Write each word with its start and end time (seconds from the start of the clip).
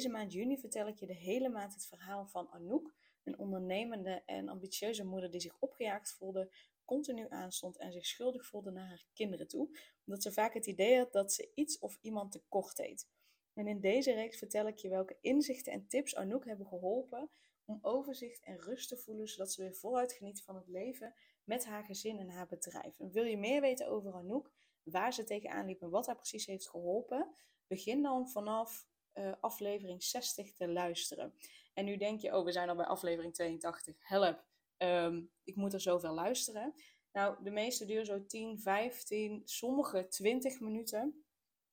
Deze 0.00 0.12
maand 0.12 0.32
juni 0.32 0.58
vertel 0.58 0.88
ik 0.88 0.98
je 0.98 1.06
de 1.06 1.14
hele 1.14 1.48
maand 1.48 1.74
het 1.74 1.86
verhaal 1.86 2.26
van 2.26 2.50
Anouk, 2.50 2.94
een 3.24 3.38
ondernemende 3.38 4.22
en 4.26 4.48
ambitieuze 4.48 5.04
moeder 5.04 5.30
die 5.30 5.40
zich 5.40 5.56
opgejaagd 5.58 6.12
voelde, 6.12 6.52
continu 6.84 7.26
aanstond 7.28 7.78
en 7.78 7.92
zich 7.92 8.06
schuldig 8.06 8.46
voelde 8.46 8.70
naar 8.70 8.88
haar 8.88 9.04
kinderen 9.12 9.48
toe, 9.48 9.78
omdat 10.06 10.22
ze 10.22 10.32
vaak 10.32 10.54
het 10.54 10.66
idee 10.66 10.96
had 10.98 11.12
dat 11.12 11.32
ze 11.32 11.50
iets 11.54 11.78
of 11.78 11.98
iemand 12.00 12.32
tekort 12.32 12.76
deed. 12.76 13.08
En 13.54 13.66
in 13.66 13.80
deze 13.80 14.12
reeks 14.12 14.38
vertel 14.38 14.66
ik 14.66 14.78
je 14.78 14.88
welke 14.88 15.16
inzichten 15.20 15.72
en 15.72 15.86
tips 15.86 16.16
Anouk 16.16 16.44
hebben 16.44 16.66
geholpen 16.66 17.30
om 17.64 17.78
overzicht 17.82 18.42
en 18.44 18.60
rust 18.60 18.88
te 18.88 18.96
voelen, 18.96 19.28
zodat 19.28 19.52
ze 19.52 19.62
weer 19.62 19.74
voluit 19.74 20.12
geniet 20.12 20.42
van 20.42 20.56
het 20.56 20.68
leven 20.68 21.14
met 21.44 21.64
haar 21.64 21.84
gezin 21.84 22.18
en 22.18 22.28
haar 22.28 22.46
bedrijf. 22.46 22.98
En 22.98 23.10
wil 23.10 23.24
je 23.24 23.38
meer 23.38 23.60
weten 23.60 23.88
over 23.88 24.14
Anouk, 24.14 24.52
waar 24.82 25.12
ze 25.12 25.24
tegenaan 25.24 25.66
liep 25.66 25.82
en 25.82 25.90
wat 25.90 26.06
haar 26.06 26.16
precies 26.16 26.46
heeft 26.46 26.68
geholpen? 26.68 27.34
Begin 27.66 28.02
dan 28.02 28.28
vanaf 28.28 28.88
uh, 29.20 29.32
aflevering 29.40 30.02
60 30.02 30.52
te 30.52 30.68
luisteren. 30.68 31.34
En 31.74 31.84
nu 31.84 31.96
denk 31.96 32.20
je, 32.20 32.36
oh, 32.36 32.44
we 32.44 32.52
zijn 32.52 32.68
al 32.68 32.76
bij 32.76 32.86
aflevering 32.86 33.34
82. 33.34 33.96
Help, 33.98 34.44
um, 34.78 35.30
ik 35.44 35.56
moet 35.56 35.72
er 35.72 35.80
zoveel 35.80 36.14
luisteren. 36.14 36.74
Nou, 37.12 37.42
de 37.42 37.50
meeste 37.50 37.84
duren 37.84 38.06
zo 38.06 38.26
10, 38.26 38.60
15, 38.60 39.42
sommige 39.44 40.08
20 40.08 40.60
minuten. 40.60 41.24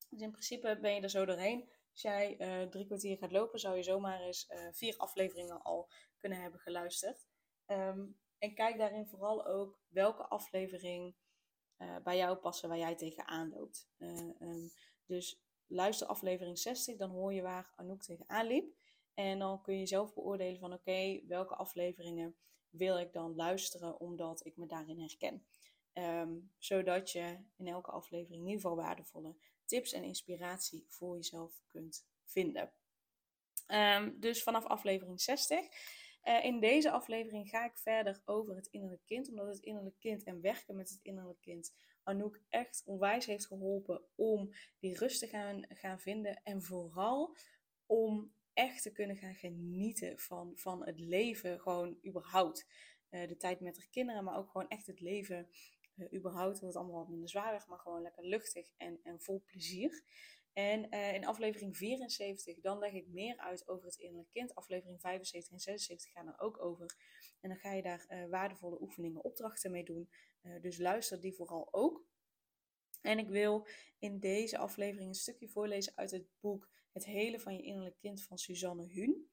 Dus 0.09 0.21
in 0.21 0.31
principe 0.31 0.77
ben 0.81 0.93
je 0.93 1.01
er 1.01 1.09
zo 1.09 1.25
doorheen. 1.25 1.69
Als 1.91 2.01
jij 2.01 2.35
uh, 2.39 2.69
drie 2.69 2.85
kwartier 2.85 3.17
gaat 3.17 3.31
lopen, 3.31 3.59
zou 3.59 3.75
je 3.75 3.83
zomaar 3.83 4.21
eens 4.21 4.49
uh, 4.49 4.67
vier 4.71 4.97
afleveringen 4.97 5.61
al 5.61 5.89
kunnen 6.17 6.41
hebben 6.41 6.59
geluisterd. 6.59 7.27
Um, 7.65 8.19
en 8.37 8.53
kijk 8.53 8.77
daarin 8.77 9.07
vooral 9.07 9.45
ook 9.45 9.81
welke 9.87 10.27
aflevering 10.27 11.15
bij 12.03 12.17
jou 12.17 12.37
passen 12.37 12.69
waar 12.69 12.77
jij 12.77 12.95
tegenaan 12.95 13.49
loopt. 13.49 13.89
Um, 13.97 14.71
dus 15.05 15.46
luister 15.67 16.07
aflevering 16.07 16.57
60, 16.57 16.97
dan 16.97 17.09
hoor 17.09 17.33
je 17.33 17.41
waar 17.41 17.73
Anouk 17.75 18.01
tegenaan 18.01 18.47
liep. 18.47 18.75
En 19.13 19.39
dan 19.39 19.61
kun 19.61 19.79
je 19.79 19.85
zelf 19.85 20.13
beoordelen 20.13 20.59
van 20.59 20.73
oké, 20.73 21.21
welke 21.27 21.55
afleveringen 21.55 22.35
wil 22.69 22.97
ik 22.97 23.13
dan 23.13 23.35
luisteren 23.35 23.99
omdat 23.99 24.45
ik 24.45 24.57
me 24.57 24.65
daarin 24.65 24.99
herken. 24.99 25.45
Um, 25.93 26.51
zodat 26.57 27.11
je 27.11 27.37
in 27.55 27.67
elke 27.67 27.91
aflevering 27.91 28.41
in 28.41 28.47
ieder 28.47 28.61
geval 28.61 28.75
waardevolle 28.75 29.35
tips 29.65 29.93
en 29.93 30.03
inspiratie 30.03 30.85
voor 30.89 31.15
jezelf 31.15 31.61
kunt 31.67 32.07
vinden. 32.23 32.71
Um, 33.67 34.19
dus 34.19 34.43
vanaf 34.43 34.65
aflevering 34.65 35.21
60. 35.21 35.59
Uh, 36.23 36.43
in 36.43 36.59
deze 36.59 36.91
aflevering 36.91 37.49
ga 37.49 37.65
ik 37.65 37.77
verder 37.77 38.21
over 38.25 38.55
het 38.55 38.67
innerlijk 38.67 39.05
kind, 39.05 39.29
omdat 39.29 39.47
het 39.47 39.59
innerlijk 39.59 39.99
kind 39.99 40.23
en 40.23 40.41
werken 40.41 40.75
met 40.75 40.89
het 40.89 40.99
innerlijk 41.01 41.41
kind 41.41 41.73
Anouk 42.07 42.39
echt 42.49 42.83
onwijs 42.85 43.25
heeft 43.25 43.47
geholpen 43.47 44.01
om 44.15 44.53
die 44.79 44.97
rust 44.97 45.19
te 45.19 45.27
gaan, 45.27 45.65
gaan 45.69 45.99
vinden. 45.99 46.43
En 46.43 46.61
vooral 46.63 47.35
om 47.85 48.31
echt 48.53 48.81
te 48.81 48.91
kunnen 48.91 49.17
gaan 49.17 49.35
genieten 49.35 50.19
van, 50.19 50.51
van 50.55 50.85
het 50.85 50.99
leven, 50.99 51.59
gewoon 51.59 51.97
überhaupt. 52.07 52.67
Uh, 53.09 53.27
de 53.27 53.37
tijd 53.37 53.59
met 53.59 53.77
haar 53.77 53.87
kinderen, 53.91 54.23
maar 54.23 54.37
ook 54.37 54.49
gewoon 54.49 54.67
echt 54.67 54.87
het 54.87 54.99
leven 54.99 55.49
uh, 55.95 56.13
überhaupt. 56.13 56.59
Het 56.59 56.75
allemaal 56.75 56.99
wat 56.99 57.09
minder 57.09 57.29
zwaar 57.29 57.65
maar 57.67 57.79
gewoon 57.79 58.01
lekker 58.01 58.25
luchtig 58.25 58.71
en, 58.77 58.99
en 59.03 59.21
vol 59.21 59.43
plezier. 59.45 60.03
En 60.53 60.95
uh, 60.95 61.13
in 61.13 61.25
aflevering 61.25 61.77
74, 61.77 62.59
dan 62.59 62.79
leg 62.79 62.91
ik 62.91 63.07
meer 63.07 63.37
uit 63.37 63.67
over 63.67 63.85
het 63.85 63.95
innerlijk 63.95 64.29
kind. 64.29 64.55
Aflevering 64.55 65.01
75 65.01 65.53
en 65.53 65.59
76 65.59 66.11
gaan 66.11 66.27
er 66.27 66.39
ook 66.39 66.63
over. 66.63 66.95
En 67.39 67.49
dan 67.49 67.57
ga 67.57 67.71
je 67.71 67.81
daar 67.81 68.05
uh, 68.09 68.29
waardevolle 68.29 68.81
oefeningen, 68.81 69.23
opdrachten 69.23 69.71
mee 69.71 69.83
doen. 69.83 70.09
Uh, 70.43 70.61
dus 70.61 70.77
luister 70.77 71.21
die 71.21 71.35
vooral 71.35 71.67
ook. 71.71 72.05
En 73.01 73.19
ik 73.19 73.29
wil 73.29 73.67
in 73.99 74.19
deze 74.19 74.57
aflevering 74.57 75.09
een 75.09 75.15
stukje 75.15 75.49
voorlezen 75.49 75.93
uit 75.95 76.11
het 76.11 76.27
boek 76.39 76.69
Het 76.91 77.05
Hele 77.05 77.39
van 77.39 77.55
je 77.55 77.63
Innerlijk 77.63 77.97
Kind 77.97 78.23
van 78.23 78.37
Suzanne 78.37 78.85
Huhn. 78.85 79.29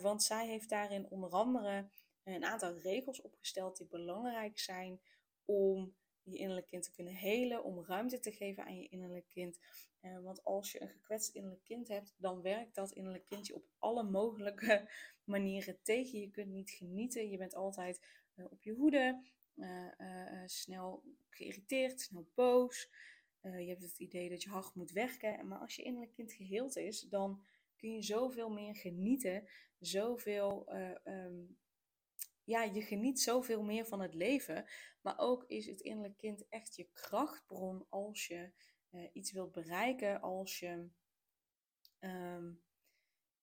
want 0.00 0.22
zij 0.22 0.46
heeft 0.46 0.68
daarin 0.68 1.10
onder 1.10 1.30
andere 1.30 1.90
een 2.24 2.44
aantal 2.44 2.78
regels 2.78 3.20
opgesteld 3.20 3.76
die 3.76 3.86
belangrijk 3.86 4.58
zijn 4.58 5.00
om 5.44 5.96
je 6.22 6.38
innerlijk 6.38 6.66
kind 6.66 6.82
te 6.82 6.92
kunnen 6.92 7.14
helen, 7.14 7.64
om 7.64 7.84
ruimte 7.84 8.18
te 8.18 8.32
geven 8.32 8.64
aan 8.64 8.80
je 8.80 8.88
innerlijk 8.88 9.28
kind. 9.28 9.58
Uh, 10.02 10.20
want 10.22 10.44
als 10.44 10.72
je 10.72 10.82
een 10.82 10.88
gekwetst 10.88 11.34
innerlijk 11.34 11.64
kind 11.64 11.88
hebt, 11.88 12.14
dan 12.16 12.42
werkt 12.42 12.74
dat 12.74 12.92
innerlijk 12.92 13.26
kindje 13.26 13.54
op 13.54 13.64
alle 13.78 14.02
mogelijke 14.02 14.90
manieren 15.34 15.82
tegen. 15.82 16.20
Je 16.20 16.30
kunt 16.30 16.50
niet 16.50 16.70
genieten, 16.70 17.30
je 17.30 17.36
bent 17.36 17.54
altijd 17.54 18.06
uh, 18.36 18.46
op 18.50 18.62
je 18.62 18.72
hoede, 18.72 19.22
uh, 19.54 20.42
snel 20.46 21.04
geïrriteerd, 21.28 22.00
snel 22.00 22.30
boos. 22.34 22.90
je 23.42 23.68
hebt 23.68 23.82
het 23.82 23.98
idee 23.98 24.28
dat 24.28 24.42
je 24.42 24.50
hard 24.50 24.74
moet 24.74 24.90
werken. 24.90 25.48
Maar 25.48 25.58
als 25.58 25.76
je 25.76 25.82
innerlijk 25.82 26.12
kind 26.12 26.32
geheeld 26.32 26.76
is, 26.76 27.00
dan 27.00 27.44
kun 27.76 27.92
je 27.92 28.02
zoveel 28.02 28.50
meer 28.50 28.74
genieten, 28.74 29.48
zoveel 29.78 30.72
um, 31.04 31.58
ja, 32.48 32.62
je 32.62 32.82
geniet 32.82 33.20
zoveel 33.20 33.62
meer 33.62 33.86
van 33.86 34.00
het 34.00 34.14
leven. 34.14 34.64
Maar 35.00 35.18
ook 35.18 35.44
is 35.46 35.66
het 35.66 35.80
innerlijk 35.80 36.16
kind 36.16 36.48
echt 36.48 36.76
je 36.76 36.88
krachtbron 36.92 37.86
als 37.88 38.26
je 38.26 38.50
uh, 38.90 39.08
iets 39.12 39.32
wilt 39.32 39.52
bereiken, 39.52 40.20
als 40.20 40.58
je, 40.58 40.88
um, 42.00 42.62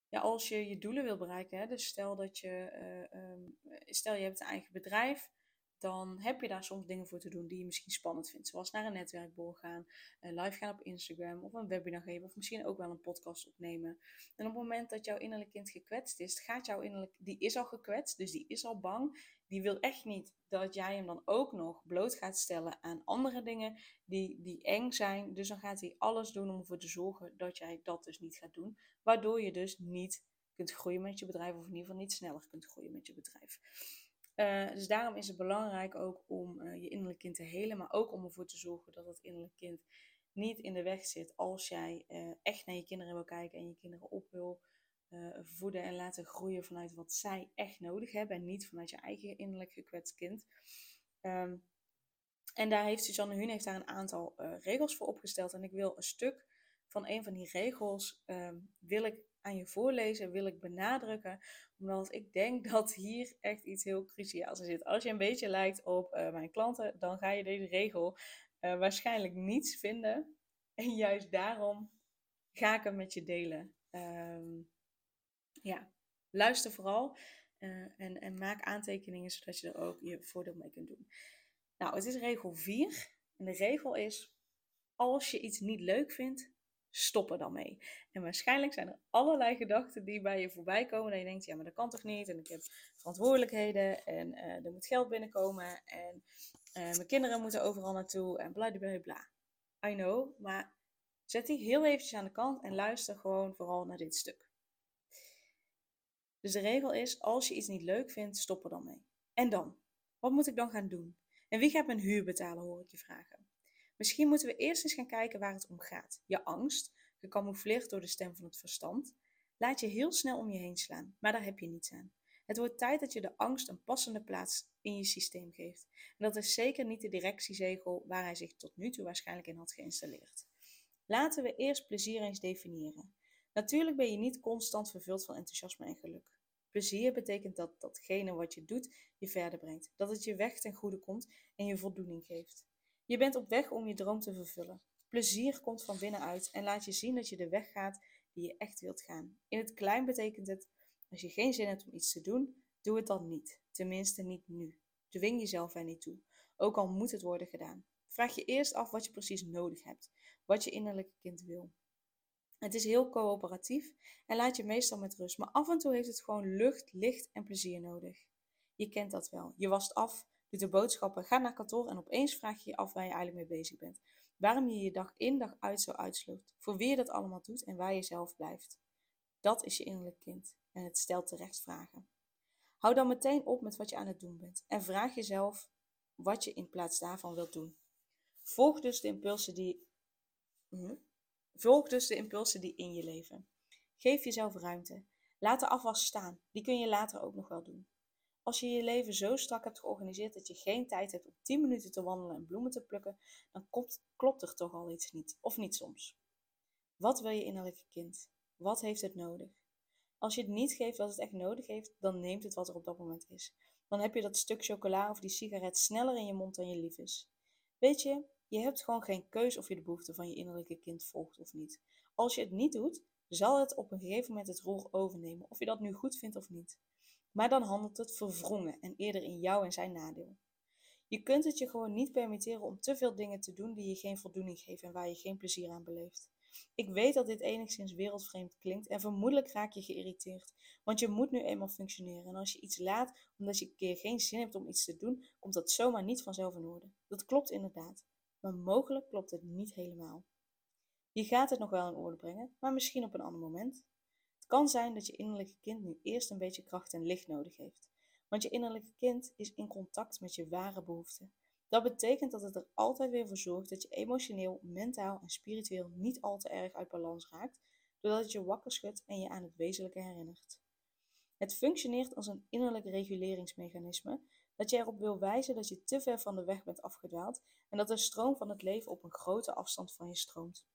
ja, 0.08 0.20
als 0.20 0.48
je 0.48 0.68
je 0.68 0.78
doelen 0.78 1.04
wil 1.04 1.16
bereiken. 1.16 1.58
Hè? 1.58 1.66
Dus 1.66 1.86
stel 1.86 2.16
dat 2.16 2.38
je, 2.38 3.08
uh, 3.12 3.20
um, 3.22 3.58
stel 3.84 4.14
je 4.14 4.22
hebt 4.22 4.40
een 4.40 4.46
eigen 4.46 4.72
bedrijf 4.72 5.30
dan 5.78 6.18
heb 6.18 6.40
je 6.40 6.48
daar 6.48 6.64
soms 6.64 6.86
dingen 6.86 7.06
voor 7.06 7.18
te 7.18 7.28
doen 7.28 7.46
die 7.46 7.58
je 7.58 7.64
misschien 7.64 7.90
spannend 7.90 8.30
vindt. 8.30 8.48
Zoals 8.48 8.70
naar 8.70 8.86
een 8.86 8.92
netwerkborrel 8.92 9.54
gaan, 9.54 9.86
uh, 10.20 10.42
live 10.42 10.56
gaan 10.56 10.72
op 10.72 10.82
Instagram 10.82 11.44
of 11.44 11.52
een 11.52 11.66
webinar 11.66 12.02
geven 12.02 12.26
of 12.26 12.36
misschien 12.36 12.66
ook 12.66 12.78
wel 12.78 12.90
een 12.90 13.00
podcast 13.00 13.46
opnemen. 13.46 13.98
En 14.36 14.46
op 14.46 14.52
het 14.52 14.62
moment 14.62 14.90
dat 14.90 15.04
jouw 15.04 15.18
innerlijk 15.18 15.50
kind 15.50 15.70
gekwetst 15.70 16.20
is, 16.20 16.40
gaat 16.40 16.66
jouw 16.66 16.80
innerlijk, 16.80 17.12
die 17.16 17.38
is 17.38 17.56
al 17.56 17.64
gekwetst, 17.64 18.16
dus 18.16 18.30
die 18.30 18.44
is 18.48 18.64
al 18.64 18.80
bang. 18.80 19.34
Die 19.46 19.62
wil 19.62 19.80
echt 19.80 20.04
niet 20.04 20.34
dat 20.48 20.74
jij 20.74 20.96
hem 20.96 21.06
dan 21.06 21.22
ook 21.24 21.52
nog 21.52 21.82
bloot 21.86 22.14
gaat 22.14 22.38
stellen 22.38 22.78
aan 22.80 23.02
andere 23.04 23.42
dingen 23.42 23.78
die, 24.04 24.40
die 24.40 24.62
eng 24.62 24.90
zijn. 24.90 25.34
Dus 25.34 25.48
dan 25.48 25.58
gaat 25.58 25.80
hij 25.80 25.94
alles 25.98 26.30
doen 26.30 26.50
om 26.50 26.58
ervoor 26.58 26.78
te 26.78 26.88
zorgen 26.88 27.36
dat 27.36 27.58
jij 27.58 27.80
dat 27.82 28.04
dus 28.04 28.20
niet 28.20 28.36
gaat 28.36 28.54
doen. 28.54 28.78
Waardoor 29.02 29.42
je 29.42 29.52
dus 29.52 29.78
niet 29.78 30.24
kunt 30.54 30.72
groeien 30.72 31.00
met 31.00 31.18
je 31.18 31.26
bedrijf 31.26 31.54
of 31.54 31.60
in 31.60 31.68
ieder 31.68 31.80
geval 31.80 32.00
niet 32.00 32.12
sneller 32.12 32.46
kunt 32.50 32.66
groeien 32.66 32.92
met 32.92 33.06
je 33.06 33.14
bedrijf. 33.14 33.60
Uh, 34.36 34.70
dus 34.70 34.86
daarom 34.86 35.16
is 35.16 35.28
het 35.28 35.36
belangrijk 35.36 35.94
ook 35.94 36.22
om 36.26 36.60
uh, 36.60 36.82
je 36.82 36.88
innerlijk 36.88 37.18
kind 37.18 37.34
te 37.34 37.42
helen, 37.42 37.76
maar 37.76 37.92
ook 37.92 38.12
om 38.12 38.24
ervoor 38.24 38.46
te 38.46 38.56
zorgen 38.56 38.92
dat 38.92 39.06
het 39.06 39.18
innerlijk 39.18 39.54
kind 39.54 39.84
niet 40.32 40.58
in 40.58 40.74
de 40.74 40.82
weg 40.82 41.04
zit 41.04 41.36
als 41.36 41.68
jij 41.68 42.04
uh, 42.08 42.32
echt 42.42 42.66
naar 42.66 42.76
je 42.76 42.84
kinderen 42.84 43.14
wil 43.14 43.24
kijken 43.24 43.58
en 43.58 43.68
je 43.68 43.76
kinderen 43.76 44.10
op 44.10 44.30
wil 44.30 44.60
voeden 45.42 45.82
en 45.82 45.94
laten 45.94 46.24
groeien 46.24 46.64
vanuit 46.64 46.94
wat 46.94 47.12
zij 47.12 47.50
echt 47.54 47.80
nodig 47.80 48.12
hebben 48.12 48.36
en 48.36 48.44
niet 48.44 48.68
vanuit 48.68 48.90
je 48.90 48.96
eigen 48.96 49.38
innerlijk 49.38 49.72
gekwetst 49.72 50.14
kind. 50.14 50.46
Um, 51.20 51.64
en 52.54 52.70
daar 52.70 52.84
heeft 52.84 53.04
Suzanne 53.04 53.34
Hun 53.34 53.48
heeft 53.48 53.64
daar 53.64 53.74
een 53.74 53.88
aantal 53.88 54.34
regels 54.60 54.96
voor 54.96 55.06
opgesteld 55.06 55.52
en 55.52 55.64
ik 55.64 55.72
wil 55.72 55.96
een 55.96 56.02
stuk 56.02 56.46
van 56.86 57.08
een 57.08 57.24
van 57.24 57.32
die 57.32 57.48
regels 57.52 58.22
ehm, 58.24 58.56
wil 58.78 59.04
ik 59.04 59.18
aan 59.46 59.56
je 59.56 59.66
voorlezen, 59.66 60.30
wil 60.30 60.46
ik 60.46 60.60
benadrukken. 60.60 61.38
Omdat 61.78 62.12
ik 62.12 62.32
denk 62.32 62.64
dat 62.70 62.94
hier 62.94 63.36
echt 63.40 63.64
iets 63.64 63.84
heel 63.84 64.04
cruciaals 64.04 64.58
zit. 64.58 64.84
Als 64.84 65.02
je 65.02 65.10
een 65.10 65.18
beetje 65.18 65.48
lijkt 65.48 65.84
op 65.84 66.14
uh, 66.14 66.32
mijn 66.32 66.50
klanten, 66.50 66.96
dan 66.98 67.18
ga 67.18 67.30
je 67.30 67.44
deze 67.44 67.66
regel 67.66 68.16
uh, 68.60 68.78
waarschijnlijk 68.78 69.34
niets 69.34 69.76
vinden. 69.76 70.36
En 70.74 70.94
juist 70.94 71.30
daarom 71.30 71.90
ga 72.52 72.76
ik 72.76 72.82
hem 72.82 72.96
met 72.96 73.12
je 73.12 73.24
delen. 73.24 73.74
Um, 73.90 74.68
ja, 75.62 75.92
luister 76.30 76.72
vooral 76.72 77.16
uh, 77.58 77.86
en, 77.96 78.20
en 78.20 78.38
maak 78.38 78.62
aantekeningen 78.62 79.30
zodat 79.30 79.58
je 79.58 79.68
er 79.68 79.76
ook 79.76 80.00
je 80.00 80.22
voordeel 80.22 80.54
mee 80.54 80.70
kunt 80.70 80.88
doen. 80.88 81.08
Nou, 81.78 81.94
het 81.94 82.04
is 82.04 82.16
regel 82.16 82.54
4. 82.54 83.14
En 83.36 83.44
de 83.44 83.52
regel 83.52 83.94
is: 83.94 84.34
als 84.94 85.30
je 85.30 85.40
iets 85.40 85.60
niet 85.60 85.80
leuk 85.80 86.12
vindt, 86.12 86.50
stop 86.96 87.30
er 87.30 87.38
dan 87.38 87.52
mee. 87.52 87.78
En 88.12 88.22
waarschijnlijk 88.22 88.72
zijn 88.72 88.88
er 88.88 88.98
allerlei 89.10 89.56
gedachten 89.56 90.04
die 90.04 90.20
bij 90.20 90.40
je 90.40 90.50
voorbij 90.50 90.86
komen. 90.86 91.10
Dat 91.10 91.20
je 91.20 91.26
denkt, 91.26 91.44
ja, 91.44 91.54
maar 91.54 91.64
dat 91.64 91.74
kan 91.74 91.90
toch 91.90 92.02
niet? 92.02 92.28
En 92.28 92.38
ik 92.38 92.46
heb 92.46 92.60
verantwoordelijkheden 92.96 94.04
en 94.04 94.32
uh, 94.32 94.64
er 94.64 94.72
moet 94.72 94.86
geld 94.86 95.08
binnenkomen. 95.08 95.82
En 95.84 96.24
uh, 96.74 96.96
mijn 96.96 97.06
kinderen 97.06 97.40
moeten 97.40 97.62
overal 97.62 97.92
naartoe 97.92 98.38
en 98.38 98.52
bla 98.52 98.70
bla 98.70 98.98
bla. 98.98 99.28
I 99.90 99.94
know, 99.94 100.38
maar 100.38 100.72
zet 101.24 101.46
die 101.46 101.58
heel 101.58 101.84
eventjes 101.84 102.14
aan 102.14 102.24
de 102.24 102.30
kant 102.30 102.62
en 102.62 102.74
luister 102.74 103.18
gewoon 103.18 103.54
vooral 103.54 103.84
naar 103.84 103.96
dit 103.96 104.14
stuk. 104.14 104.48
Dus 106.40 106.52
de 106.52 106.60
regel 106.60 106.92
is, 106.92 107.20
als 107.20 107.48
je 107.48 107.54
iets 107.54 107.68
niet 107.68 107.82
leuk 107.82 108.10
vindt, 108.10 108.36
stop 108.36 108.64
er 108.64 108.70
dan 108.70 108.84
mee. 108.84 109.06
En 109.34 109.48
dan? 109.48 109.76
Wat 110.18 110.32
moet 110.32 110.46
ik 110.46 110.56
dan 110.56 110.70
gaan 110.70 110.88
doen? 110.88 111.16
En 111.48 111.58
wie 111.58 111.70
gaat 111.70 111.86
mijn 111.86 111.98
huur 111.98 112.24
betalen, 112.24 112.62
hoor 112.62 112.80
ik 112.80 112.90
je 112.90 112.98
vragen. 112.98 113.45
Misschien 113.96 114.28
moeten 114.28 114.48
we 114.48 114.56
eerst 114.56 114.84
eens 114.84 114.94
gaan 114.94 115.06
kijken 115.06 115.40
waar 115.40 115.54
het 115.54 115.66
om 115.66 115.78
gaat. 115.78 116.22
Je 116.26 116.44
angst, 116.44 116.92
gecamoufleerd 117.18 117.90
door 117.90 118.00
de 118.00 118.06
stem 118.06 118.36
van 118.36 118.44
het 118.44 118.56
verstand, 118.56 119.14
laat 119.56 119.80
je 119.80 119.86
heel 119.86 120.12
snel 120.12 120.38
om 120.38 120.50
je 120.50 120.58
heen 120.58 120.76
slaan, 120.76 121.16
maar 121.18 121.32
daar 121.32 121.44
heb 121.44 121.58
je 121.58 121.66
niets 121.66 121.92
aan. 121.92 122.12
Het 122.46 122.56
wordt 122.56 122.78
tijd 122.78 123.00
dat 123.00 123.12
je 123.12 123.20
de 123.20 123.36
angst 123.36 123.68
een 123.68 123.82
passende 123.82 124.22
plaats 124.22 124.68
in 124.80 124.96
je 124.96 125.04
systeem 125.04 125.52
geeft. 125.52 125.86
En 125.92 126.24
dat 126.24 126.36
is 126.36 126.54
zeker 126.54 126.84
niet 126.84 127.00
de 127.00 127.08
directiezegel 127.08 128.04
waar 128.06 128.22
hij 128.22 128.34
zich 128.34 128.56
tot 128.56 128.76
nu 128.76 128.90
toe 128.90 129.04
waarschijnlijk 129.04 129.48
in 129.48 129.56
had 129.56 129.72
geïnstalleerd. 129.72 130.46
Laten 131.06 131.42
we 131.42 131.54
eerst 131.54 131.86
plezier 131.86 132.20
eens 132.20 132.40
definiëren. 132.40 133.14
Natuurlijk 133.52 133.96
ben 133.96 134.10
je 134.10 134.18
niet 134.18 134.40
constant 134.40 134.90
vervuld 134.90 135.24
van 135.24 135.34
enthousiasme 135.34 135.86
en 135.86 135.96
geluk. 135.96 136.40
Plezier 136.70 137.12
betekent 137.12 137.56
dat 137.56 137.80
datgene 137.80 138.32
wat 138.32 138.54
je 138.54 138.64
doet 138.64 138.94
je 139.18 139.28
verder 139.28 139.58
brengt, 139.58 139.90
dat 139.96 140.08
het 140.08 140.24
je 140.24 140.34
weg 140.34 140.60
ten 140.60 140.72
goede 140.72 140.98
komt 140.98 141.28
en 141.54 141.66
je 141.66 141.78
voldoening 141.78 142.24
geeft. 142.24 142.66
Je 143.06 143.18
bent 143.18 143.34
op 143.34 143.48
weg 143.48 143.70
om 143.70 143.86
je 143.86 143.94
droom 143.94 144.20
te 144.20 144.34
vervullen. 144.34 144.82
Plezier 145.08 145.60
komt 145.60 145.84
van 145.84 145.98
binnenuit 145.98 146.50
en 146.50 146.64
laat 146.64 146.84
je 146.84 146.92
zien 146.92 147.14
dat 147.14 147.28
je 147.28 147.36
de 147.36 147.48
weg 147.48 147.72
gaat 147.72 148.04
die 148.32 148.44
je 148.44 148.56
echt 148.56 148.80
wilt 148.80 149.02
gaan. 149.02 149.38
In 149.48 149.58
het 149.58 149.74
klein 149.74 150.04
betekent 150.04 150.46
het, 150.46 150.68
als 151.10 151.20
je 151.20 151.28
geen 151.28 151.52
zin 151.52 151.66
hebt 151.66 151.84
om 151.86 151.94
iets 151.94 152.12
te 152.12 152.20
doen, 152.20 152.62
doe 152.80 152.96
het 152.96 153.06
dan 153.06 153.28
niet. 153.28 153.60
Tenminste 153.70 154.22
niet 154.22 154.48
nu. 154.48 154.78
Dwing 155.08 155.40
jezelf 155.40 155.74
er 155.74 155.84
niet 155.84 156.00
toe, 156.00 156.18
ook 156.56 156.76
al 156.76 156.88
moet 156.88 157.10
het 157.10 157.22
worden 157.22 157.46
gedaan. 157.46 157.84
Vraag 158.06 158.34
je 158.34 158.44
eerst 158.44 158.74
af 158.74 158.90
wat 158.90 159.04
je 159.04 159.12
precies 159.12 159.42
nodig 159.42 159.82
hebt, 159.82 160.10
wat 160.44 160.64
je 160.64 160.70
innerlijke 160.70 161.14
kind 161.20 161.42
wil. 161.42 161.72
Het 162.58 162.74
is 162.74 162.84
heel 162.84 163.10
coöperatief 163.10 163.94
en 164.26 164.36
laat 164.36 164.56
je 164.56 164.64
meestal 164.64 164.98
met 164.98 165.14
rust, 165.14 165.38
maar 165.38 165.50
af 165.52 165.68
en 165.68 165.78
toe 165.78 165.94
heeft 165.94 166.08
het 166.08 166.22
gewoon 166.22 166.56
lucht, 166.56 166.92
licht 166.92 167.30
en 167.32 167.44
plezier 167.44 167.80
nodig. 167.80 168.24
Je 168.74 168.88
kent 168.88 169.10
dat 169.10 169.28
wel. 169.28 169.54
Je 169.56 169.68
wast 169.68 169.94
af, 169.94 170.26
doet 170.48 170.60
de 170.60 170.68
boodschappen, 170.68 171.24
gaat 171.24 171.42
naar 171.42 171.54
kantoor 171.54 171.88
en 171.88 171.98
opeens 171.98 172.34
vraag 172.34 172.64
je 172.64 172.70
je 172.70 172.76
af 172.76 172.92
waar 172.92 173.04
je 173.04 173.12
eigenlijk 173.12 173.48
mee 173.48 173.58
bezig 173.58 173.78
bent. 173.78 174.00
Waarom 174.36 174.68
je 174.68 174.78
je 174.78 174.90
dag 174.90 175.14
in 175.16 175.38
dag 175.38 175.56
uit 175.58 175.80
zo 175.80 175.90
uitslucht, 175.92 176.54
voor 176.58 176.76
wie 176.76 176.88
je 176.88 176.96
dat 176.96 177.08
allemaal 177.08 177.42
doet 177.42 177.64
en 177.64 177.76
waar 177.76 177.94
je 177.94 178.02
zelf 178.02 178.36
blijft. 178.36 178.78
Dat 179.40 179.64
is 179.64 179.76
je 179.76 179.84
innerlijk 179.84 180.18
kind 180.18 180.56
en 180.72 180.84
het 180.84 180.98
stelt 180.98 181.26
terecht 181.26 181.60
vragen. 181.60 182.08
Hou 182.76 182.94
dan 182.94 183.06
meteen 183.06 183.46
op 183.46 183.60
met 183.60 183.76
wat 183.76 183.90
je 183.90 183.96
aan 183.96 184.06
het 184.06 184.20
doen 184.20 184.36
bent 184.36 184.64
en 184.66 184.82
vraag 184.82 185.14
jezelf 185.14 185.70
wat 186.14 186.44
je 186.44 186.52
in 186.52 186.68
plaats 186.68 186.98
daarvan 186.98 187.34
wilt 187.34 187.52
doen. 187.52 187.76
Volg 188.42 188.80
dus 188.80 189.00
de 189.00 189.08
impulsen 189.08 189.54
die. 189.54 189.88
Hm? 190.68 190.94
Volg 191.54 191.88
dus 191.88 192.06
de 192.06 192.16
impulsen 192.16 192.60
die 192.60 192.76
in 192.76 192.94
je 192.94 193.02
leven. 193.02 193.48
Geef 193.96 194.24
jezelf 194.24 194.54
ruimte. 194.54 195.04
Laat 195.38 195.60
de 195.60 195.68
afwas 195.68 196.04
staan. 196.04 196.40
Die 196.50 196.62
kun 196.62 196.78
je 196.78 196.88
later 196.88 197.20
ook 197.20 197.34
nog 197.34 197.48
wel 197.48 197.62
doen. 197.62 197.86
Als 198.46 198.60
je 198.60 198.66
je 198.66 198.82
leven 198.82 199.14
zo 199.14 199.36
strak 199.36 199.64
hebt 199.64 199.78
georganiseerd 199.78 200.34
dat 200.34 200.46
je 200.46 200.54
geen 200.54 200.86
tijd 200.86 201.12
hebt 201.12 201.26
om 201.26 201.34
10 201.42 201.60
minuten 201.60 201.90
te 201.90 202.02
wandelen 202.02 202.36
en 202.36 202.46
bloemen 202.46 202.70
te 202.70 202.80
plukken, 202.80 203.18
dan 203.52 203.66
klopt, 204.16 204.42
er 204.42 204.54
toch 204.54 204.72
al 204.72 204.90
iets 204.90 205.12
niet, 205.12 205.38
of 205.40 205.56
niet 205.56 205.74
soms. 205.74 206.16
Wat 206.96 207.20
wil 207.20 207.30
je 207.30 207.44
innerlijke 207.44 207.84
kind? 207.90 208.30
Wat 208.56 208.80
heeft 208.80 209.00
het 209.00 209.14
nodig? 209.14 209.50
Als 210.18 210.34
je 210.34 210.40
het 210.40 210.50
niet 210.50 210.72
geeft 210.72 210.98
wat 210.98 211.08
het 211.08 211.18
echt 211.18 211.32
nodig 211.32 211.66
heeft, 211.66 211.94
dan 211.98 212.20
neemt 212.20 212.42
het 212.42 212.54
wat 212.54 212.68
er 212.68 212.74
op 212.74 212.84
dat 212.84 212.98
moment 212.98 213.26
is. 213.28 213.54
Dan 213.88 214.00
heb 214.00 214.14
je 214.14 214.22
dat 214.22 214.36
stuk 214.36 214.64
chocola 214.64 215.10
of 215.10 215.20
die 215.20 215.30
sigaret 215.30 215.78
sneller 215.78 216.16
in 216.16 216.26
je 216.26 216.34
mond 216.34 216.54
dan 216.54 216.68
je 216.68 216.76
lief 216.76 216.98
is. 216.98 217.30
Weet 217.78 218.02
je, 218.02 218.24
je 218.48 218.58
hebt 218.58 218.84
gewoon 218.84 219.02
geen 219.02 219.28
keus 219.28 219.56
of 219.56 219.68
je 219.68 219.74
de 219.74 219.82
behoeften 219.82 220.14
van 220.14 220.28
je 220.28 220.34
innerlijke 220.34 220.76
kind 220.76 221.04
volgt 221.04 221.38
of 221.38 221.52
niet. 221.52 221.80
Als 222.14 222.34
je 222.34 222.40
het 222.40 222.50
niet 222.50 222.72
doet, 222.72 223.02
zal 223.28 223.60
het 223.60 223.76
op 223.76 223.92
een 223.92 224.00
gegeven 224.00 224.28
moment 224.28 224.48
het 224.48 224.60
roer 224.60 224.88
overnemen, 224.90 225.50
of 225.50 225.58
je 225.58 225.64
dat 225.64 225.80
nu 225.80 225.92
goed 225.92 226.16
vindt 226.16 226.36
of 226.36 226.50
niet. 226.50 226.78
Maar 227.36 227.48
dan 227.48 227.62
handelt 227.62 227.96
het 227.96 228.16
verwrongen 228.16 228.80
en 228.80 228.94
eerder 228.96 229.22
in 229.22 229.40
jou 229.40 229.64
en 229.64 229.72
zijn 229.72 229.92
nadeel. 229.92 230.36
Je 231.06 231.22
kunt 231.22 231.44
het 231.44 231.58
je 231.58 231.68
gewoon 231.68 231.92
niet 231.92 232.12
permitteren 232.12 232.60
om 232.60 232.80
te 232.80 232.96
veel 232.96 233.14
dingen 233.14 233.40
te 233.40 233.52
doen 233.52 233.74
die 233.74 233.88
je 233.88 233.94
geen 233.94 234.18
voldoening 234.18 234.58
geven 234.58 234.88
en 234.88 234.94
waar 234.94 235.08
je 235.08 235.14
geen 235.14 235.36
plezier 235.36 235.70
aan 235.70 235.84
beleeft. 235.84 236.30
Ik 236.74 236.88
weet 236.88 237.14
dat 237.14 237.26
dit 237.26 237.40
enigszins 237.40 237.92
wereldvreemd 237.92 238.56
klinkt 238.58 238.88
en 238.88 239.00
vermoedelijk 239.00 239.52
raak 239.52 239.72
je 239.72 239.82
geïrriteerd, 239.82 240.52
want 240.84 241.00
je 241.00 241.08
moet 241.08 241.30
nu 241.30 241.42
eenmaal 241.42 241.68
functioneren 241.68 242.26
en 242.26 242.36
als 242.36 242.52
je 242.52 242.60
iets 242.60 242.78
laat 242.78 243.18
omdat 243.38 243.58
je 243.58 243.66
een 243.66 243.74
keer 243.74 243.96
geen 243.96 244.20
zin 244.20 244.40
hebt 244.40 244.54
om 244.54 244.68
iets 244.68 244.84
te 244.84 244.96
doen, 244.96 245.26
komt 245.38 245.54
dat 245.54 245.70
zomaar 245.70 246.02
niet 246.02 246.22
vanzelf 246.22 246.54
in 246.54 246.64
orde. 246.64 246.90
Dat 247.06 247.24
klopt 247.24 247.50
inderdaad, 247.50 248.04
maar 248.40 248.54
mogelijk 248.54 249.08
klopt 249.08 249.30
het 249.30 249.42
niet 249.42 249.74
helemaal. 249.74 250.24
Je 251.12 251.24
gaat 251.24 251.50
het 251.50 251.58
nog 251.58 251.70
wel 251.70 251.88
in 251.88 251.94
orde 251.94 252.16
brengen, 252.16 252.56
maar 252.58 252.72
misschien 252.72 253.04
op 253.04 253.14
een 253.14 253.20
ander 253.20 253.40
moment. 253.40 253.84
Het 254.46 254.54
kan 254.54 254.68
zijn 254.68 254.94
dat 254.94 255.06
je 255.06 255.16
innerlijke 255.16 255.56
kind 255.60 255.82
nu 255.82 255.98
eerst 256.02 256.30
een 256.30 256.38
beetje 256.38 256.62
kracht 256.62 256.92
en 256.92 257.06
licht 257.06 257.26
nodig 257.26 257.56
heeft, 257.56 257.90
want 258.28 258.42
je 258.42 258.48
innerlijke 258.48 258.92
kind 258.98 259.32
is 259.36 259.54
in 259.54 259.66
contact 259.66 260.20
met 260.20 260.34
je 260.34 260.48
ware 260.48 260.82
behoeften. 260.82 261.32
Dat 261.68 261.82
betekent 261.82 262.30
dat 262.30 262.42
het 262.42 262.56
er 262.56 262.66
altijd 262.74 263.10
weer 263.10 263.26
voor 263.26 263.36
zorgt 263.36 263.70
dat 263.70 263.82
je 263.82 263.88
emotioneel, 263.88 264.58
mentaal 264.62 265.18
en 265.22 265.28
spiritueel 265.28 265.90
niet 265.94 266.20
al 266.20 266.38
te 266.38 266.48
erg 266.48 266.72
uit 266.72 266.88
balans 266.88 267.28
raakt, 267.30 267.60
doordat 268.00 268.22
het 268.22 268.32
je 268.32 268.44
wakker 268.44 268.72
schudt 268.72 269.02
en 269.06 269.18
je 269.18 269.28
aan 269.28 269.42
het 269.42 269.56
wezenlijke 269.56 270.00
herinnert. 270.00 270.60
Het 271.36 271.54
functioneert 271.54 272.14
als 272.14 272.26
een 272.26 272.46
innerlijk 272.48 272.84
reguleringsmechanisme 272.84 274.20
dat 274.56 274.70
je 274.70 274.76
erop 274.76 274.98
wil 274.98 275.18
wijzen 275.18 275.54
dat 275.54 275.68
je 275.68 275.84
te 275.84 276.00
ver 276.00 276.20
van 276.20 276.34
de 276.34 276.44
weg 276.44 276.64
bent 276.64 276.82
afgedwaald 276.82 277.42
en 277.68 277.78
dat 277.78 277.88
de 277.88 277.96
stroom 277.96 278.36
van 278.36 278.48
het 278.48 278.62
leven 278.62 278.90
op 278.92 279.04
een 279.04 279.12
grote 279.12 279.54
afstand 279.54 279.92
van 279.92 280.08
je 280.08 280.16
stroomt. 280.16 280.66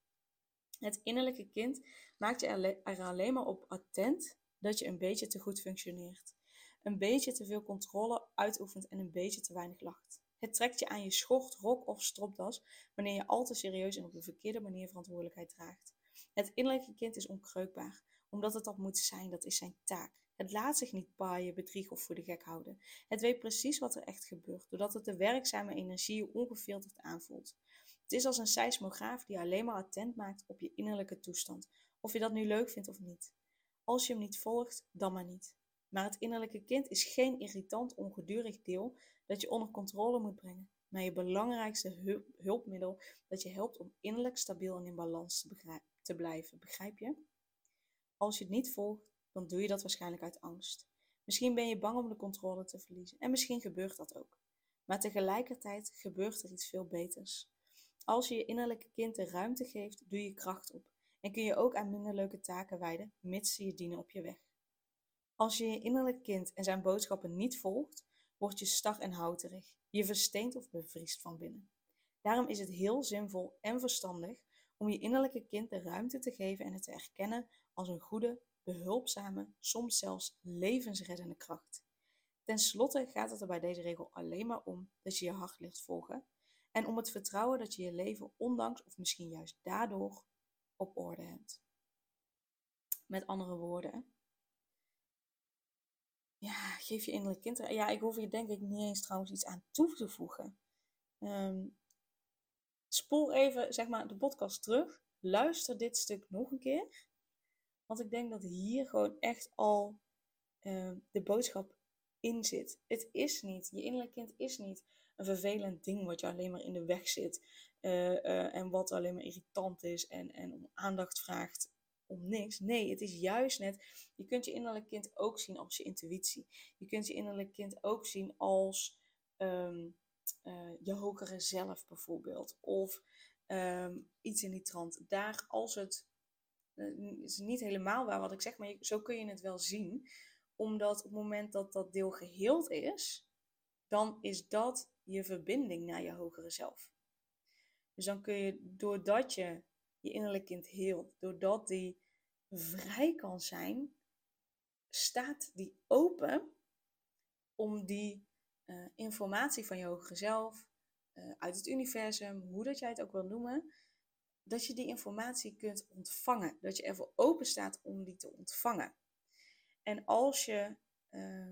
Het 0.82 1.00
innerlijke 1.02 1.48
kind 1.48 1.80
maakt 2.18 2.40
je 2.40 2.46
er 2.84 3.02
alleen 3.02 3.32
maar 3.32 3.46
op 3.46 3.64
attent 3.68 4.38
dat 4.58 4.78
je 4.78 4.86
een 4.86 4.98
beetje 4.98 5.26
te 5.26 5.38
goed 5.38 5.60
functioneert, 5.60 6.34
een 6.82 6.98
beetje 6.98 7.32
te 7.32 7.46
veel 7.46 7.62
controle 7.62 8.28
uitoefent 8.34 8.88
en 8.88 8.98
een 8.98 9.10
beetje 9.10 9.40
te 9.40 9.54
weinig 9.54 9.80
lacht. 9.80 10.20
Het 10.38 10.54
trekt 10.54 10.78
je 10.78 10.88
aan 10.88 11.02
je 11.02 11.10
schort, 11.10 11.54
rok 11.54 11.86
of 11.86 12.02
stropdas 12.02 12.62
wanneer 12.94 13.14
je 13.14 13.26
al 13.26 13.44
te 13.44 13.54
serieus 13.54 13.96
en 13.96 14.04
op 14.04 14.12
de 14.12 14.22
verkeerde 14.22 14.60
manier 14.60 14.88
verantwoordelijkheid 14.88 15.48
draagt. 15.48 15.94
Het 16.32 16.50
innerlijke 16.54 16.94
kind 16.94 17.16
is 17.16 17.26
onkreukbaar, 17.26 18.02
omdat 18.28 18.54
het 18.54 18.64
dat 18.64 18.78
moet 18.78 18.98
zijn, 18.98 19.30
dat 19.30 19.44
is 19.44 19.56
zijn 19.56 19.76
taak. 19.84 20.21
Het 20.36 20.52
laat 20.52 20.78
zich 20.78 20.92
niet 20.92 21.16
paaien, 21.16 21.54
bedriegen 21.54 21.92
of 21.92 22.02
voor 22.02 22.14
de 22.14 22.22
gek 22.22 22.42
houden. 22.42 22.78
Het 23.08 23.20
weet 23.20 23.38
precies 23.38 23.78
wat 23.78 23.94
er 23.94 24.02
echt 24.02 24.24
gebeurt, 24.24 24.66
doordat 24.68 24.94
het 24.94 25.04
de 25.04 25.16
werkzame 25.16 25.74
energie 25.74 26.34
ongefilterd 26.34 26.98
aanvoelt. 27.00 27.56
Het 28.02 28.12
is 28.12 28.26
als 28.26 28.38
een 28.38 28.46
seismograaf 28.46 29.24
die 29.24 29.38
alleen 29.38 29.64
maar 29.64 29.74
attent 29.74 30.16
maakt 30.16 30.44
op 30.46 30.60
je 30.60 30.72
innerlijke 30.74 31.20
toestand, 31.20 31.68
of 32.00 32.12
je 32.12 32.18
dat 32.18 32.32
nu 32.32 32.46
leuk 32.46 32.70
vindt 32.70 32.88
of 32.88 33.00
niet. 33.00 33.32
Als 33.84 34.06
je 34.06 34.12
hem 34.12 34.22
niet 34.22 34.38
volgt, 34.38 34.86
dan 34.90 35.12
maar 35.12 35.24
niet. 35.24 35.54
Maar 35.88 36.04
het 36.04 36.16
innerlijke 36.18 36.62
kind 36.64 36.88
is 36.88 37.04
geen 37.04 37.40
irritant, 37.40 37.94
ongedurig 37.94 38.62
deel 38.62 38.96
dat 39.26 39.40
je 39.40 39.50
onder 39.50 39.70
controle 39.70 40.18
moet 40.18 40.34
brengen, 40.34 40.70
maar 40.88 41.02
je 41.02 41.12
belangrijkste 41.12 42.20
hulpmiddel 42.36 43.02
dat 43.28 43.42
je 43.42 43.48
helpt 43.48 43.78
om 43.78 43.92
innerlijk 44.00 44.38
stabiel 44.38 44.76
en 44.76 44.86
in 44.86 44.94
balans 44.94 45.40
te, 45.40 45.80
te 46.02 46.14
blijven. 46.14 46.58
Begrijp 46.58 46.98
je? 46.98 47.14
Als 48.16 48.38
je 48.38 48.44
het 48.44 48.52
niet 48.52 48.70
volgt, 48.72 49.11
dan 49.32 49.46
doe 49.46 49.60
je 49.60 49.68
dat 49.68 49.82
waarschijnlijk 49.82 50.22
uit 50.22 50.40
angst. 50.40 50.86
Misschien 51.24 51.54
ben 51.54 51.68
je 51.68 51.78
bang 51.78 51.98
om 51.98 52.08
de 52.08 52.16
controle 52.16 52.64
te 52.64 52.78
verliezen 52.78 53.18
en 53.18 53.30
misschien 53.30 53.60
gebeurt 53.60 53.96
dat 53.96 54.14
ook. 54.14 54.38
Maar 54.84 55.00
tegelijkertijd 55.00 55.90
gebeurt 55.94 56.42
er 56.42 56.50
iets 56.50 56.68
veel 56.68 56.86
beters. 56.86 57.50
Als 58.04 58.28
je 58.28 58.34
je 58.34 58.44
innerlijke 58.44 58.90
kind 58.94 59.14
de 59.14 59.24
ruimte 59.24 59.64
geeft, 59.64 60.10
doe 60.10 60.22
je 60.22 60.34
kracht 60.34 60.72
op 60.72 60.84
en 61.20 61.32
kun 61.32 61.44
je 61.44 61.56
ook 61.56 61.74
aan 61.74 61.90
minder 61.90 62.14
leuke 62.14 62.40
taken 62.40 62.78
wijden, 62.78 63.12
mits 63.20 63.54
ze 63.54 63.64
je 63.64 63.74
dienen 63.74 63.98
op 63.98 64.10
je 64.10 64.22
weg. 64.22 64.38
Als 65.34 65.58
je 65.58 65.66
je 65.66 65.80
innerlijk 65.80 66.22
kind 66.22 66.52
en 66.52 66.64
zijn 66.64 66.82
boodschappen 66.82 67.36
niet 67.36 67.60
volgt, 67.60 68.06
word 68.36 68.58
je 68.58 68.66
star 68.66 68.98
en 68.98 69.12
houterig. 69.12 69.72
Je 69.90 70.04
versteent 70.04 70.56
of 70.56 70.70
bevriest 70.70 71.20
van 71.20 71.38
binnen. 71.38 71.70
Daarom 72.20 72.48
is 72.48 72.58
het 72.58 72.68
heel 72.68 73.02
zinvol 73.02 73.58
en 73.60 73.80
verstandig 73.80 74.38
om 74.76 74.88
je 74.88 74.98
innerlijke 74.98 75.44
kind 75.44 75.70
de 75.70 75.80
ruimte 75.80 76.18
te 76.18 76.30
geven 76.30 76.64
en 76.64 76.72
het 76.72 76.82
te 76.82 76.92
erkennen 76.92 77.48
als 77.72 77.88
een 77.88 78.00
goede, 78.00 78.40
behulpzame, 78.62 79.48
soms 79.60 79.98
zelfs 79.98 80.38
levensreddende 80.40 81.36
kracht. 81.36 81.84
Ten 82.44 82.58
slotte 82.58 83.06
gaat 83.12 83.30
het 83.30 83.40
er 83.40 83.46
bij 83.46 83.60
deze 83.60 83.82
regel 83.82 84.08
alleen 84.12 84.46
maar 84.46 84.62
om 84.62 84.90
dat 85.02 85.18
je 85.18 85.24
je 85.24 85.32
hart 85.32 85.58
ligt 85.58 85.80
volgen 85.80 86.24
en 86.70 86.86
om 86.86 86.96
het 86.96 87.10
vertrouwen 87.10 87.58
dat 87.58 87.74
je 87.74 87.82
je 87.82 87.92
leven 87.92 88.32
ondanks 88.36 88.84
of 88.84 88.98
misschien 88.98 89.28
juist 89.28 89.58
daardoor 89.62 90.24
op 90.76 90.96
orde 90.96 91.22
hebt. 91.22 91.62
Met 93.06 93.26
andere 93.26 93.56
woorden, 93.56 94.12
ja, 96.42 96.76
geef 96.78 97.04
je 97.04 97.12
innerlijk 97.12 97.40
kind. 97.40 97.58
Ja, 97.58 97.88
ik 97.88 98.00
hoef 98.00 98.16
hier 98.16 98.30
denk 98.30 98.48
ik 98.48 98.60
niet 98.60 98.80
eens 98.80 99.02
trouwens 99.02 99.30
iets 99.32 99.44
aan 99.44 99.64
toe 99.70 99.94
te 99.94 100.08
voegen. 100.08 100.58
Um, 101.18 101.76
spoel 102.88 103.32
even 103.32 103.74
zeg 103.74 103.88
maar 103.88 104.08
de 104.08 104.16
podcast 104.16 104.62
terug. 104.62 105.02
Luister 105.20 105.78
dit 105.78 105.96
stuk 105.96 106.26
nog 106.30 106.50
een 106.50 106.58
keer. 106.58 107.06
Want 107.92 108.04
ik 108.04 108.10
denk 108.10 108.30
dat 108.30 108.42
hier 108.42 108.88
gewoon 108.88 109.16
echt 109.20 109.52
al 109.54 109.98
ehm, 110.58 110.96
de 111.10 111.22
boodschap 111.22 111.74
in 112.20 112.44
zit. 112.44 112.80
Het 112.86 113.08
is 113.12 113.42
niet, 113.42 113.68
je 113.72 113.82
innerlijk 113.82 114.12
kind 114.12 114.32
is 114.36 114.58
niet 114.58 114.84
een 115.16 115.24
vervelend 115.24 115.84
ding 115.84 116.04
wat 116.04 116.20
je 116.20 116.26
alleen 116.26 116.50
maar 116.50 116.64
in 116.64 116.72
de 116.72 116.84
weg 116.84 117.08
zit. 117.08 117.44
Uh, 117.80 118.10
uh, 118.10 118.54
en 118.54 118.70
wat 118.70 118.92
alleen 118.92 119.14
maar 119.14 119.24
irritant 119.24 119.82
is 119.82 120.06
en, 120.06 120.30
en 120.30 120.52
om 120.52 120.70
aandacht 120.74 121.20
vraagt 121.20 121.70
om 122.06 122.28
niks. 122.28 122.60
Nee, 122.60 122.90
het 122.90 123.00
is 123.00 123.12
juist 123.12 123.58
net, 123.58 123.84
je 124.14 124.24
kunt 124.24 124.44
je 124.44 124.52
innerlijk 124.52 124.86
kind 124.86 125.10
ook 125.14 125.38
zien 125.38 125.56
als 125.56 125.76
je 125.76 125.82
intuïtie. 125.82 126.46
Je 126.76 126.86
kunt 126.86 127.06
je 127.06 127.14
innerlijk 127.14 127.52
kind 127.52 127.84
ook 127.84 128.06
zien 128.06 128.34
als 128.36 129.00
ehm, 129.36 129.88
eh, 130.42 130.70
je 130.80 130.92
hogere 130.92 131.40
zelf 131.40 131.86
bijvoorbeeld. 131.86 132.56
Of 132.60 133.02
ehm, 133.46 133.96
iets 134.20 134.42
in 134.42 134.50
die 134.50 134.62
trant. 134.62 135.00
Daar 135.08 135.44
als 135.48 135.74
het, 135.74 136.10
uh, 136.74 137.22
is 137.22 137.38
niet 137.38 137.60
helemaal 137.60 138.06
waar 138.06 138.20
wat 138.20 138.32
ik 138.32 138.42
zeg, 138.42 138.56
maar 138.56 138.76
zo 138.80 139.00
kun 139.00 139.18
je 139.18 139.26
het 139.26 139.40
wel 139.40 139.58
zien. 139.58 140.08
Omdat 140.56 140.98
op 140.98 141.04
het 141.04 141.12
moment 141.12 141.52
dat 141.52 141.72
dat 141.72 141.92
deel 141.92 142.10
geheeld 142.10 142.70
is, 142.70 143.28
dan 143.88 144.18
is 144.20 144.48
dat 144.48 144.90
je 145.02 145.24
verbinding 145.24 145.86
naar 145.86 146.02
je 146.02 146.12
hogere 146.12 146.50
zelf. 146.50 146.90
Dus 147.94 148.04
dan 148.04 148.22
kun 148.22 148.34
je, 148.34 148.58
doordat 148.62 149.34
je 149.34 149.62
je 150.00 150.10
innerlijk 150.10 150.44
kind 150.44 150.66
heelt, 150.66 151.14
doordat 151.18 151.66
die 151.66 152.00
vrij 152.50 153.14
kan 153.14 153.40
zijn, 153.40 153.94
staat 154.90 155.50
die 155.54 155.76
open 155.86 156.52
om 157.54 157.84
die 157.84 158.26
uh, 158.66 158.86
informatie 158.94 159.66
van 159.66 159.78
je 159.78 159.84
hogere 159.84 160.16
zelf, 160.16 160.66
uh, 161.14 161.32
uit 161.38 161.56
het 161.56 161.66
universum, 161.66 162.40
hoe 162.40 162.64
dat 162.64 162.78
jij 162.78 162.88
het 162.88 163.00
ook 163.00 163.12
wil 163.12 163.24
noemen, 163.24 163.72
dat 164.42 164.66
je 164.66 164.74
die 164.74 164.86
informatie 164.86 165.54
kunt 165.56 165.86
ontvangen. 165.88 166.56
Dat 166.60 166.76
je 166.76 166.82
ervoor 166.82 167.12
open 167.16 167.46
staat 167.46 167.80
om 167.82 168.04
die 168.04 168.16
te 168.16 168.32
ontvangen. 168.32 168.92
En 169.82 170.04
als 170.04 170.44
je 170.44 170.76
uh, 171.10 171.46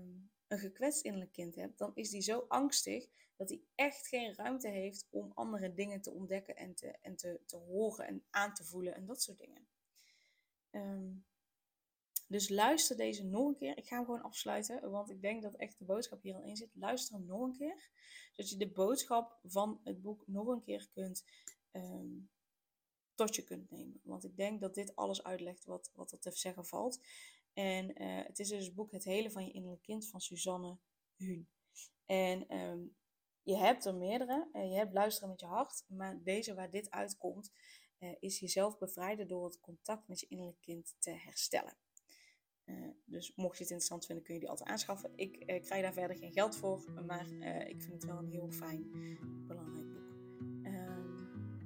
een 0.47 0.59
gekwetst 0.59 1.01
innerlijk 1.01 1.31
kind 1.31 1.55
hebt, 1.55 1.77
dan 1.77 1.91
is 1.95 2.09
die 2.09 2.21
zo 2.21 2.45
angstig 2.47 3.07
dat 3.35 3.49
hij 3.49 3.61
echt 3.75 4.07
geen 4.07 4.35
ruimte 4.35 4.67
heeft 4.67 5.07
om 5.09 5.31
andere 5.33 5.73
dingen 5.73 6.01
te 6.01 6.11
ontdekken 6.11 6.55
en 6.55 6.75
te, 6.75 6.95
en 7.01 7.15
te, 7.15 7.39
te 7.45 7.57
horen 7.57 8.07
en 8.07 8.23
aan 8.29 8.53
te 8.53 8.63
voelen 8.63 8.95
en 8.95 9.05
dat 9.05 9.21
soort 9.21 9.37
dingen. 9.37 9.67
Um, 10.71 11.25
dus 12.27 12.49
luister 12.49 12.97
deze 12.97 13.23
nog 13.23 13.47
een 13.47 13.55
keer. 13.55 13.77
Ik 13.77 13.87
ga 13.87 13.95
hem 13.95 14.05
gewoon 14.05 14.21
afsluiten, 14.21 14.91
want 14.91 15.09
ik 15.09 15.21
denk 15.21 15.41
dat 15.41 15.55
echt 15.55 15.79
de 15.79 15.85
boodschap 15.85 16.21
hier 16.21 16.35
al 16.35 16.43
in 16.43 16.55
zit. 16.55 16.69
Luister 16.73 17.15
hem 17.15 17.25
nog 17.25 17.41
een 17.41 17.57
keer, 17.57 17.89
zodat 18.31 18.49
je 18.51 18.57
de 18.57 18.69
boodschap 18.69 19.39
van 19.43 19.79
het 19.83 20.01
boek 20.01 20.27
nog 20.27 20.47
een 20.47 20.61
keer 20.61 20.89
kunt 20.93 21.25
um, 21.71 22.29
tot 23.15 23.35
je 23.35 23.43
kunt 23.43 23.69
nemen. 23.69 23.99
Want 24.03 24.23
ik 24.23 24.37
denk 24.37 24.61
dat 24.61 24.73
dit 24.73 24.95
alles 24.95 25.23
uitlegt 25.23 25.65
wat, 25.65 25.91
wat 25.95 26.11
er 26.11 26.19
te 26.19 26.31
zeggen 26.31 26.65
valt. 26.65 26.99
En 27.53 28.01
uh, 28.01 28.25
het 28.25 28.39
is 28.39 28.49
dus 28.49 28.65
het 28.65 28.75
boek 28.75 28.91
Het 28.91 29.03
Hele 29.03 29.31
van 29.31 29.45
je 29.45 29.51
Innerlijk 29.51 29.81
Kind 29.81 30.07
van 30.07 30.21
Suzanne 30.21 30.77
Huun. 31.15 31.47
En 32.05 32.57
um, 32.57 32.95
je 33.41 33.57
hebt 33.57 33.85
er 33.85 33.95
meerdere. 33.95 34.49
Uh, 34.53 34.69
je 34.69 34.75
hebt 34.75 34.93
Luisteren 34.93 35.29
met 35.29 35.39
je 35.39 35.45
hart. 35.45 35.83
Maar 35.87 36.23
deze 36.23 36.53
waar 36.53 36.71
dit 36.71 36.89
uitkomt, 36.89 37.51
uh, 37.99 38.15
is 38.19 38.39
jezelf 38.39 38.77
bevrijden 38.77 39.27
door 39.27 39.45
het 39.45 39.59
contact 39.59 40.07
met 40.07 40.19
je 40.19 40.27
innerlijk 40.29 40.61
kind 40.61 40.95
te 40.99 41.11
herstellen. 41.11 41.77
Dus 43.05 43.35
mocht 43.35 43.57
je 43.57 43.63
het 43.63 43.71
interessant 43.71 44.05
vinden, 44.05 44.23
kun 44.23 44.33
je 44.33 44.39
die 44.39 44.49
altijd 44.49 44.69
aanschaffen. 44.69 45.11
Ik 45.15 45.39
krijg 45.39 45.81
daar 45.81 45.93
verder 45.93 46.17
geen 46.17 46.31
geld 46.31 46.55
voor, 46.55 46.91
maar 47.05 47.27
ik 47.67 47.81
vind 47.81 47.93
het 47.93 48.05
wel 48.05 48.17
een 48.17 48.29
heel 48.29 48.51
fijn, 48.51 48.91
belangrijk 49.47 49.93
boek. 49.93 50.10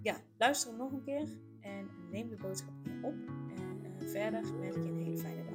Ja, 0.06 0.16
luister 0.38 0.70
hem 0.70 0.78
nog 0.78 0.92
een 0.92 1.04
keer 1.04 1.28
en 1.62 1.90
neem 2.12 2.30
de 2.30 2.36
boodschap 2.36 2.74
op. 3.02 3.14
En 3.56 4.10
verder 4.10 4.60
wens 4.60 4.76
ik 4.76 4.84
je 4.84 4.90
een 4.90 5.04
hele 5.04 5.18
fijne 5.18 5.46
dag. 5.46 5.55